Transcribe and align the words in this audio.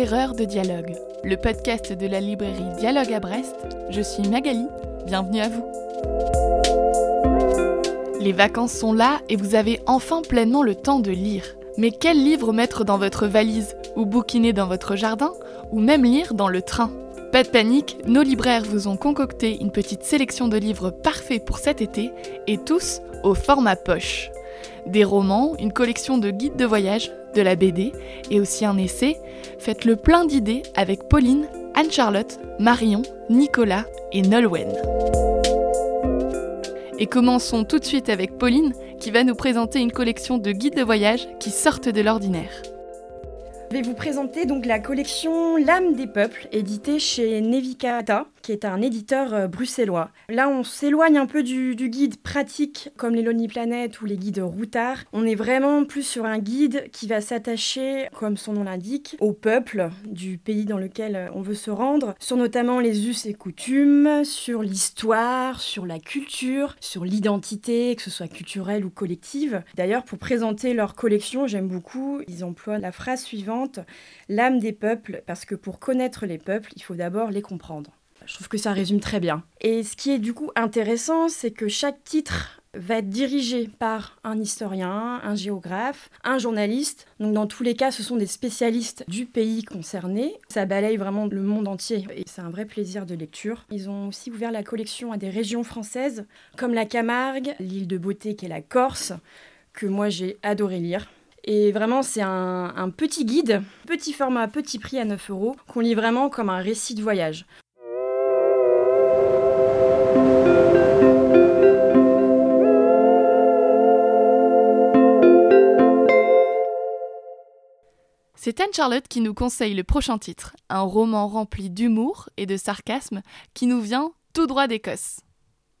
de 0.00 0.44
dialogue, 0.44 0.94
le 1.22 1.36
podcast 1.36 1.92
de 1.92 2.06
la 2.06 2.20
librairie 2.20 2.74
Dialogue 2.78 3.12
à 3.12 3.20
Brest. 3.20 3.54
Je 3.90 4.00
suis 4.00 4.26
Magali, 4.26 4.64
bienvenue 5.04 5.40
à 5.40 5.50
vous. 5.50 5.62
Les 8.18 8.32
vacances 8.32 8.72
sont 8.72 8.94
là 8.94 9.18
et 9.28 9.36
vous 9.36 9.54
avez 9.54 9.78
enfin 9.86 10.22
pleinement 10.22 10.62
le 10.62 10.74
temps 10.74 11.00
de 11.00 11.10
lire. 11.10 11.44
Mais 11.76 11.90
quel 11.90 12.16
livre 12.16 12.54
mettre 12.54 12.82
dans 12.82 12.96
votre 12.96 13.26
valise? 13.26 13.76
Ou 13.94 14.06
bouquiner 14.06 14.54
dans 14.54 14.66
votre 14.66 14.96
jardin? 14.96 15.34
Ou 15.70 15.80
même 15.80 16.04
lire 16.04 16.32
dans 16.32 16.48
le 16.48 16.62
train? 16.62 16.90
Pas 17.30 17.42
de 17.42 17.48
panique, 17.48 17.98
nos 18.06 18.22
libraires 18.22 18.64
vous 18.64 18.88
ont 18.88 18.96
concocté 18.96 19.60
une 19.60 19.70
petite 19.70 20.04
sélection 20.04 20.48
de 20.48 20.56
livres 20.56 20.88
parfaits 20.88 21.44
pour 21.44 21.58
cet 21.58 21.82
été 21.82 22.10
et 22.46 22.56
tous 22.56 23.02
au 23.22 23.34
format 23.34 23.76
poche. 23.76 24.30
Des 24.86 25.04
romans, 25.04 25.56
une 25.58 25.74
collection 25.74 26.16
de 26.16 26.30
guides 26.30 26.56
de 26.56 26.64
voyage, 26.64 27.12
de 27.34 27.42
la 27.42 27.56
BD 27.56 27.92
et 28.30 28.40
aussi 28.40 28.64
un 28.64 28.76
essai. 28.76 29.16
Faites 29.58 29.84
le 29.84 29.96
plein 29.96 30.24
d'idées 30.24 30.62
avec 30.74 31.08
Pauline, 31.08 31.46
Anne-Charlotte, 31.74 32.38
Marion, 32.58 33.02
Nicolas 33.28 33.86
et 34.12 34.22
Nolwenn. 34.22 34.72
Et 36.98 37.06
commençons 37.06 37.64
tout 37.64 37.78
de 37.78 37.84
suite 37.84 38.10
avec 38.10 38.36
Pauline 38.36 38.74
qui 39.00 39.10
va 39.10 39.24
nous 39.24 39.34
présenter 39.34 39.80
une 39.80 39.92
collection 39.92 40.36
de 40.36 40.52
guides 40.52 40.76
de 40.76 40.82
voyage 40.82 41.26
qui 41.38 41.50
sortent 41.50 41.88
de 41.88 42.00
l'ordinaire. 42.02 42.62
Je 43.70 43.76
vais 43.76 43.82
vous 43.82 43.94
présenter 43.94 44.46
donc 44.46 44.66
la 44.66 44.80
collection 44.80 45.56
L'âme 45.56 45.94
des 45.94 46.08
peuples, 46.08 46.48
éditée 46.50 46.98
chez 46.98 47.40
Nevikata, 47.40 48.26
qui 48.50 48.54
est 48.54 48.64
un 48.64 48.82
éditeur 48.82 49.32
euh, 49.32 49.46
bruxellois. 49.46 50.10
Là, 50.28 50.48
on 50.48 50.64
s'éloigne 50.64 51.18
un 51.18 51.26
peu 51.26 51.44
du, 51.44 51.76
guide 51.76 52.20
pratique 52.20 52.90
comme 52.96 53.14
les 53.14 53.22
Lonely 53.22 53.46
Planet 53.46 54.00
ou 54.00 54.06
les 54.06 54.16
guides 54.16 54.40
routards. 54.40 55.04
On 55.12 55.24
est 55.24 55.36
vraiment 55.36 55.84
plus 55.84 56.02
sur 56.02 56.24
un 56.24 56.40
guide 56.40 56.90
qui 56.90 57.06
va 57.06 57.20
s'attacher, 57.20 58.08
comme 58.12 58.36
son 58.36 58.54
nom 58.54 58.64
l'indique, 58.64 59.16
au 59.20 59.32
peuple 59.32 59.90
du 60.04 60.36
pays 60.36 60.64
dans 60.64 60.78
lequel 60.78 61.14
euh, 61.14 61.28
on 61.32 61.42
veut 61.42 61.54
se 61.54 61.70
rendre, 61.70 62.16
sur 62.18 62.36
notamment 62.36 62.80
les 62.80 63.08
us 63.08 63.24
et 63.24 63.34
coutumes, 63.34 64.24
sur 64.24 64.64
l'histoire, 64.64 65.60
sur 65.60 65.86
la 65.86 66.00
culture, 66.00 66.74
sur 66.80 67.04
l'identité, 67.04 67.94
que 67.94 68.02
ce 68.02 68.10
soit 68.10 68.26
culturelle 68.26 68.84
ou 68.84 68.90
collective. 68.90 69.62
D'ailleurs, 69.76 70.02
pour 70.02 70.18
présenter 70.18 70.74
leur 70.74 70.96
collection, 70.96 71.46
j'aime 71.46 71.68
beaucoup, 71.68 72.20
ils 72.26 72.42
emploient 72.42 72.78
la 72.78 72.90
phrase 72.90 73.22
suivante, 73.22 73.78
l'âme 74.28 74.58
des 74.58 74.72
peuples, 74.72 75.22
parce 75.24 75.44
que 75.44 75.54
pour 75.54 75.78
connaître 75.78 76.26
les 76.26 76.38
peuples, 76.38 76.72
il 76.74 76.82
faut 76.82 76.96
d'abord 76.96 77.30
les 77.30 77.42
comprendre. 77.42 77.99
Je 78.26 78.34
trouve 78.34 78.48
que 78.48 78.58
ça 78.58 78.72
résume 78.72 79.00
très 79.00 79.20
bien. 79.20 79.42
Et 79.60 79.82
ce 79.82 79.96
qui 79.96 80.10
est 80.10 80.18
du 80.18 80.34
coup 80.34 80.50
intéressant, 80.56 81.28
c'est 81.28 81.50
que 81.50 81.68
chaque 81.68 82.02
titre 82.04 82.60
va 82.74 82.98
être 82.98 83.08
dirigé 83.08 83.68
par 83.78 84.16
un 84.22 84.38
historien, 84.38 85.20
un 85.24 85.34
géographe, 85.34 86.08
un 86.22 86.38
journaliste. 86.38 87.06
Donc 87.18 87.34
dans 87.34 87.46
tous 87.46 87.62
les 87.62 87.74
cas, 87.74 87.90
ce 87.90 88.02
sont 88.02 88.16
des 88.16 88.26
spécialistes 88.26 89.04
du 89.08 89.26
pays 89.26 89.64
concerné. 89.64 90.34
Ça 90.48 90.66
balaye 90.66 90.96
vraiment 90.96 91.26
le 91.26 91.42
monde 91.42 91.66
entier 91.66 92.06
et 92.14 92.24
c'est 92.26 92.42
un 92.42 92.50
vrai 92.50 92.66
plaisir 92.66 93.06
de 93.06 93.14
lecture. 93.14 93.64
Ils 93.70 93.90
ont 93.90 94.08
aussi 94.08 94.30
ouvert 94.30 94.52
la 94.52 94.62
collection 94.62 95.12
à 95.12 95.16
des 95.16 95.30
régions 95.30 95.64
françaises 95.64 96.26
comme 96.56 96.74
la 96.74 96.86
Camargue, 96.86 97.54
l'île 97.58 97.88
de 97.88 97.98
beauté 97.98 98.36
qui 98.36 98.46
est 98.46 98.48
la 98.50 98.62
Corse, 98.62 99.12
que 99.72 99.86
moi 99.86 100.08
j'ai 100.08 100.38
adoré 100.42 100.78
lire. 100.78 101.08
Et 101.44 101.72
vraiment, 101.72 102.02
c'est 102.02 102.20
un, 102.22 102.92
petit 102.94 103.24
guide, 103.24 103.62
petit 103.86 104.12
format, 104.12 104.46
petit 104.46 104.78
prix 104.78 104.98
à 104.98 105.04
9 105.04 105.30
euros, 105.30 105.56
qu'on 105.66 105.80
lit 105.80 105.94
vraiment 105.94 106.28
comme 106.28 106.50
un 106.50 106.58
récit 106.58 106.94
de 106.94 107.02
voyage. 107.02 107.46
C'est 118.50 118.62
Anne-Charlotte 118.62 119.06
qui 119.06 119.20
nous 119.20 119.32
conseille 119.32 119.74
le 119.74 119.84
prochain 119.84 120.18
titre, 120.18 120.56
un 120.70 120.80
roman 120.80 121.28
rempli 121.28 121.70
d'humour 121.70 122.28
et 122.36 122.46
de 122.46 122.56
sarcasme 122.56 123.22
qui 123.54 123.68
nous 123.68 123.80
vient 123.80 124.10
tout 124.32 124.48
droit 124.48 124.66
d'Écosse. 124.66 125.20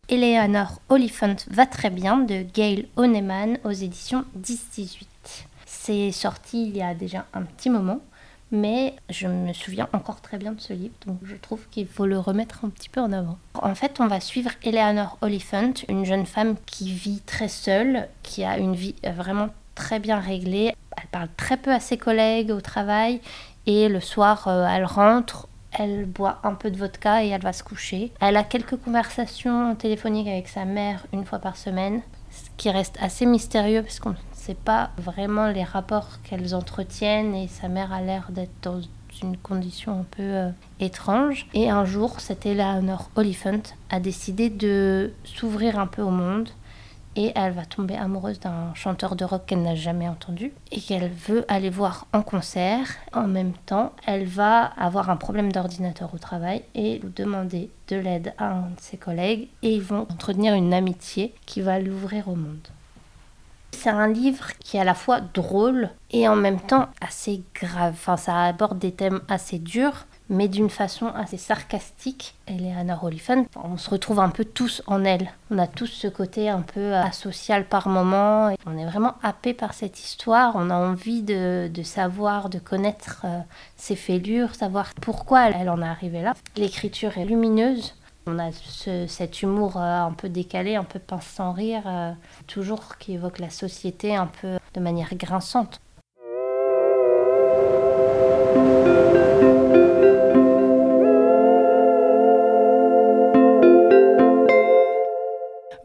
Eleanor 0.08 0.80
Oliphant 0.88 1.34
va 1.48 1.66
très 1.66 1.90
bien 1.90 2.18
de 2.18 2.42
Gail 2.42 2.86
Honeyman 2.94 3.58
aux 3.64 3.72
éditions 3.72 4.24
10-18. 4.38 5.02
C'est 5.66 6.12
sorti 6.12 6.68
il 6.68 6.76
y 6.76 6.80
a 6.80 6.94
déjà 6.94 7.26
un 7.34 7.42
petit 7.42 7.70
moment, 7.70 7.98
mais 8.52 8.94
je 9.08 9.26
me 9.26 9.52
souviens 9.52 9.88
encore 9.92 10.20
très 10.20 10.38
bien 10.38 10.52
de 10.52 10.60
ce 10.60 10.72
livre, 10.72 10.94
donc 11.08 11.18
je 11.24 11.34
trouve 11.34 11.66
qu'il 11.72 11.88
faut 11.88 12.06
le 12.06 12.20
remettre 12.20 12.64
un 12.64 12.68
petit 12.68 12.88
peu 12.88 13.00
en 13.00 13.10
avant. 13.10 13.40
En 13.54 13.74
fait, 13.74 13.98
on 13.98 14.06
va 14.06 14.20
suivre 14.20 14.52
Eleanor 14.62 15.18
Oliphant, 15.22 15.72
une 15.88 16.04
jeune 16.04 16.24
femme 16.26 16.54
qui 16.66 16.92
vit 16.92 17.20
très 17.26 17.48
seule, 17.48 18.08
qui 18.22 18.44
a 18.44 18.58
une 18.58 18.76
vie 18.76 18.94
vraiment 19.02 19.48
très 19.74 19.98
bien 19.98 20.18
réglée. 20.18 20.74
Elle 20.96 21.08
parle 21.08 21.28
très 21.36 21.56
peu 21.56 21.72
à 21.72 21.80
ses 21.80 21.96
collègues 21.96 22.50
au 22.50 22.60
travail 22.60 23.20
et 23.66 23.88
le 23.88 24.00
soir, 24.00 24.48
euh, 24.48 24.66
elle 24.68 24.84
rentre, 24.84 25.48
elle 25.72 26.04
boit 26.04 26.40
un 26.42 26.54
peu 26.54 26.70
de 26.70 26.76
vodka 26.76 27.24
et 27.24 27.28
elle 27.28 27.42
va 27.42 27.52
se 27.52 27.62
coucher. 27.62 28.12
Elle 28.20 28.36
a 28.36 28.42
quelques 28.42 28.76
conversations 28.76 29.74
téléphoniques 29.74 30.28
avec 30.28 30.48
sa 30.48 30.64
mère 30.64 31.06
une 31.12 31.24
fois 31.24 31.38
par 31.38 31.56
semaine, 31.56 32.02
ce 32.30 32.50
qui 32.56 32.70
reste 32.70 32.96
assez 33.00 33.26
mystérieux 33.26 33.82
parce 33.82 34.00
qu'on 34.00 34.10
ne 34.10 34.14
sait 34.32 34.54
pas 34.54 34.90
vraiment 34.98 35.48
les 35.48 35.64
rapports 35.64 36.20
qu'elles 36.22 36.54
entretiennent 36.54 37.34
et 37.34 37.48
sa 37.48 37.68
mère 37.68 37.92
a 37.92 38.00
l'air 38.00 38.30
d'être 38.30 38.52
dans 38.62 38.80
une 39.22 39.36
condition 39.36 40.00
un 40.00 40.06
peu 40.10 40.22
euh, 40.22 40.50
étrange. 40.78 41.46
Et 41.54 41.68
un 41.68 41.84
jour, 41.84 42.20
cette 42.20 42.46
Eleanor 42.46 43.10
Oliphant 43.16 43.62
a 43.90 44.00
décidé 44.00 44.48
de 44.48 45.12
s'ouvrir 45.24 45.78
un 45.78 45.86
peu 45.86 46.02
au 46.02 46.10
monde 46.10 46.48
et 47.16 47.32
elle 47.34 47.52
va 47.52 47.64
tomber 47.64 47.96
amoureuse 47.96 48.40
d'un 48.40 48.72
chanteur 48.74 49.16
de 49.16 49.24
rock 49.24 49.42
qu'elle 49.46 49.62
n'a 49.62 49.74
jamais 49.74 50.08
entendu 50.08 50.52
et 50.70 50.80
qu'elle 50.80 51.10
veut 51.10 51.44
aller 51.48 51.70
voir 51.70 52.06
en 52.12 52.22
concert. 52.22 52.86
En 53.12 53.26
même 53.26 53.52
temps, 53.66 53.92
elle 54.06 54.26
va 54.26 54.64
avoir 54.64 55.10
un 55.10 55.16
problème 55.16 55.52
d'ordinateur 55.52 56.14
au 56.14 56.18
travail 56.18 56.62
et 56.74 57.00
demander 57.16 57.70
de 57.88 57.96
l'aide 57.96 58.32
à 58.38 58.52
un 58.52 58.60
de 58.60 58.80
ses 58.80 58.96
collègues 58.96 59.48
et 59.62 59.74
ils 59.74 59.82
vont 59.82 60.02
entretenir 60.02 60.54
une 60.54 60.72
amitié 60.72 61.34
qui 61.46 61.60
va 61.60 61.78
l'ouvrir 61.78 62.28
au 62.28 62.36
monde. 62.36 62.68
C'est 63.72 63.90
un 63.90 64.08
livre 64.08 64.48
qui 64.58 64.76
est 64.76 64.80
à 64.80 64.84
la 64.84 64.94
fois 64.94 65.20
drôle 65.20 65.90
et 66.10 66.28
en 66.28 66.36
même 66.36 66.60
temps 66.60 66.88
assez 67.00 67.42
grave. 67.54 67.94
Enfin, 67.94 68.16
ça 68.16 68.44
aborde 68.44 68.78
des 68.78 68.92
thèmes 68.92 69.20
assez 69.28 69.58
durs, 69.58 70.06
mais 70.30 70.48
d'une 70.48 70.70
façon 70.70 71.08
assez 71.08 71.36
sarcastique. 71.36 72.36
Anna 72.48 72.98
Oliphant. 73.02 73.44
On 73.62 73.76
se 73.76 73.90
retrouve 73.90 74.20
un 74.20 74.30
peu 74.30 74.44
tous 74.44 74.82
en 74.86 75.04
elle. 75.04 75.30
On 75.50 75.58
a 75.58 75.66
tous 75.66 75.86
ce 75.86 76.08
côté 76.08 76.48
un 76.48 76.62
peu 76.62 76.94
asocial 76.94 77.66
par 77.66 77.88
moment. 77.88 78.54
on 78.66 78.78
est 78.78 78.86
vraiment 78.86 79.14
happé 79.22 79.54
par 79.54 79.74
cette 79.74 79.98
histoire. 80.00 80.52
On 80.54 80.70
a 80.70 80.74
envie 80.74 81.22
de, 81.22 81.70
savoir, 81.82 82.48
de 82.48 82.58
connaître 82.58 83.22
euh, 83.24 83.40
ses 83.76 83.96
fêlures, 83.96 84.54
savoir 84.54 84.94
pourquoi 85.00 85.50
elle 85.50 85.68
en 85.68 85.82
est 85.82 85.86
arrivée 85.86 86.22
là. 86.22 86.34
L'écriture 86.56 87.18
est 87.18 87.24
lumineuse. 87.24 87.94
On 88.26 88.38
a 88.38 88.50
cet 88.52 89.42
humour 89.42 89.76
euh, 89.76 90.02
un 90.02 90.12
peu 90.12 90.28
décalé, 90.28 90.76
un 90.76 90.84
peu 90.84 90.98
pince 90.98 91.26
sans 91.26 91.52
rire, 91.52 91.82
euh, 91.86 92.12
toujours 92.46 92.98
qui 92.98 93.14
évoque 93.14 93.38
la 93.38 93.50
société 93.50 94.14
un 94.14 94.26
peu 94.26 94.58
de 94.74 94.80
manière 94.80 95.14
grinçante. 95.14 95.80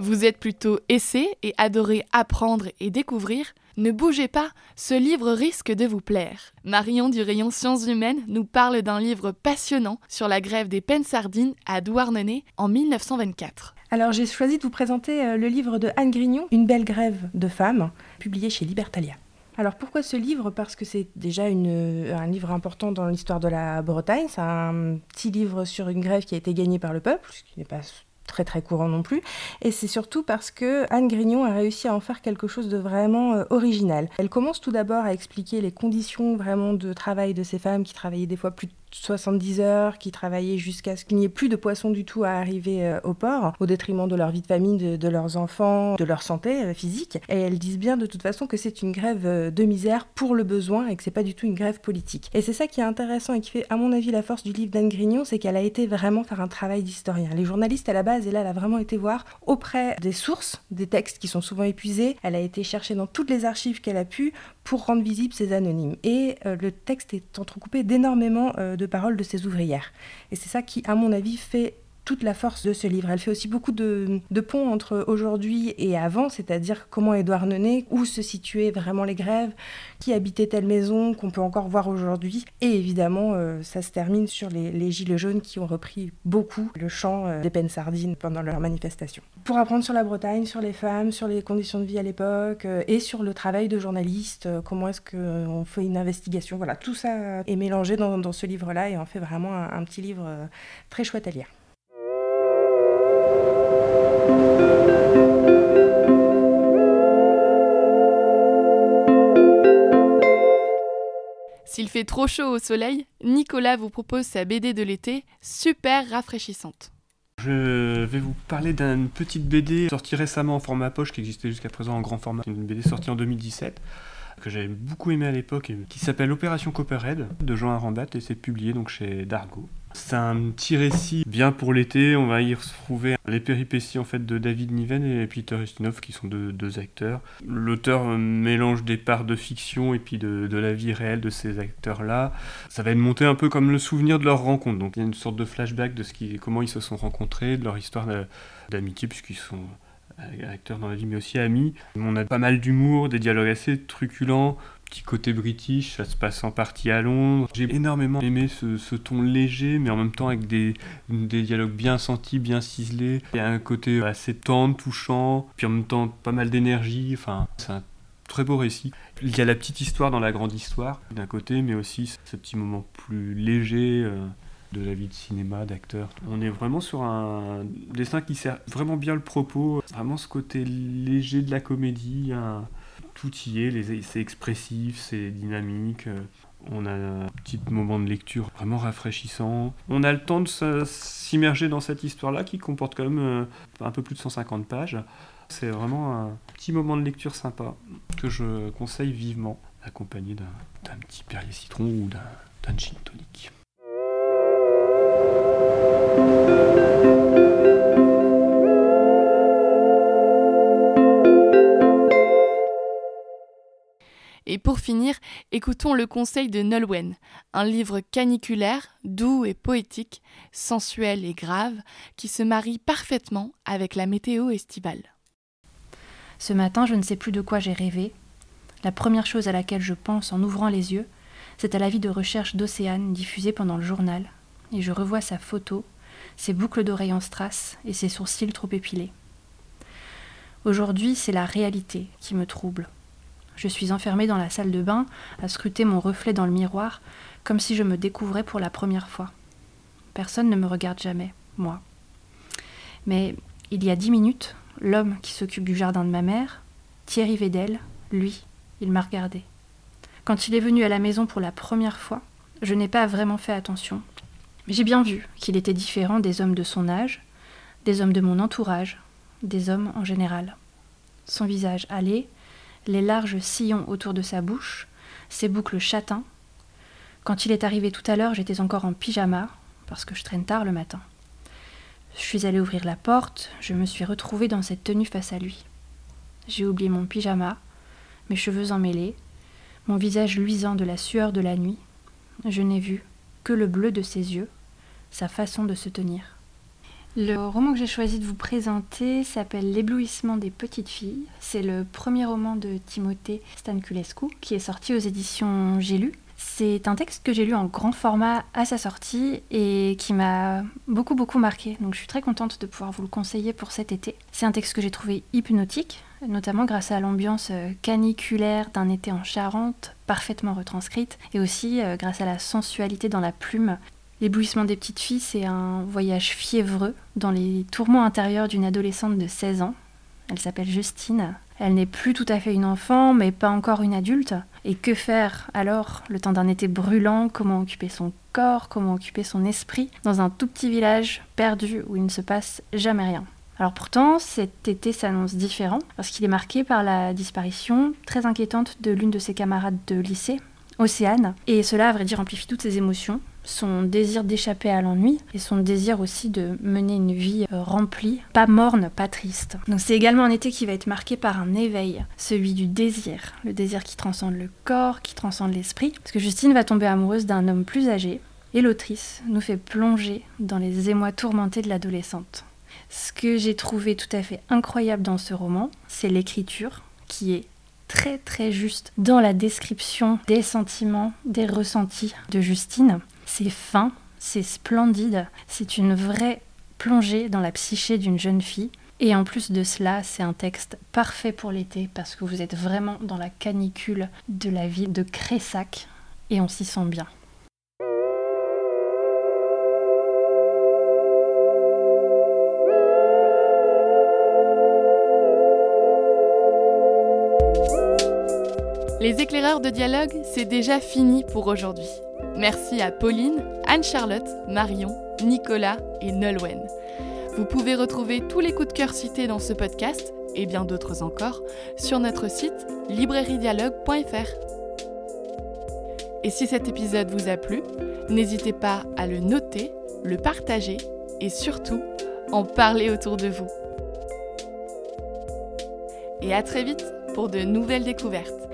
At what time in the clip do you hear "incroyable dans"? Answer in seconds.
374.49-375.17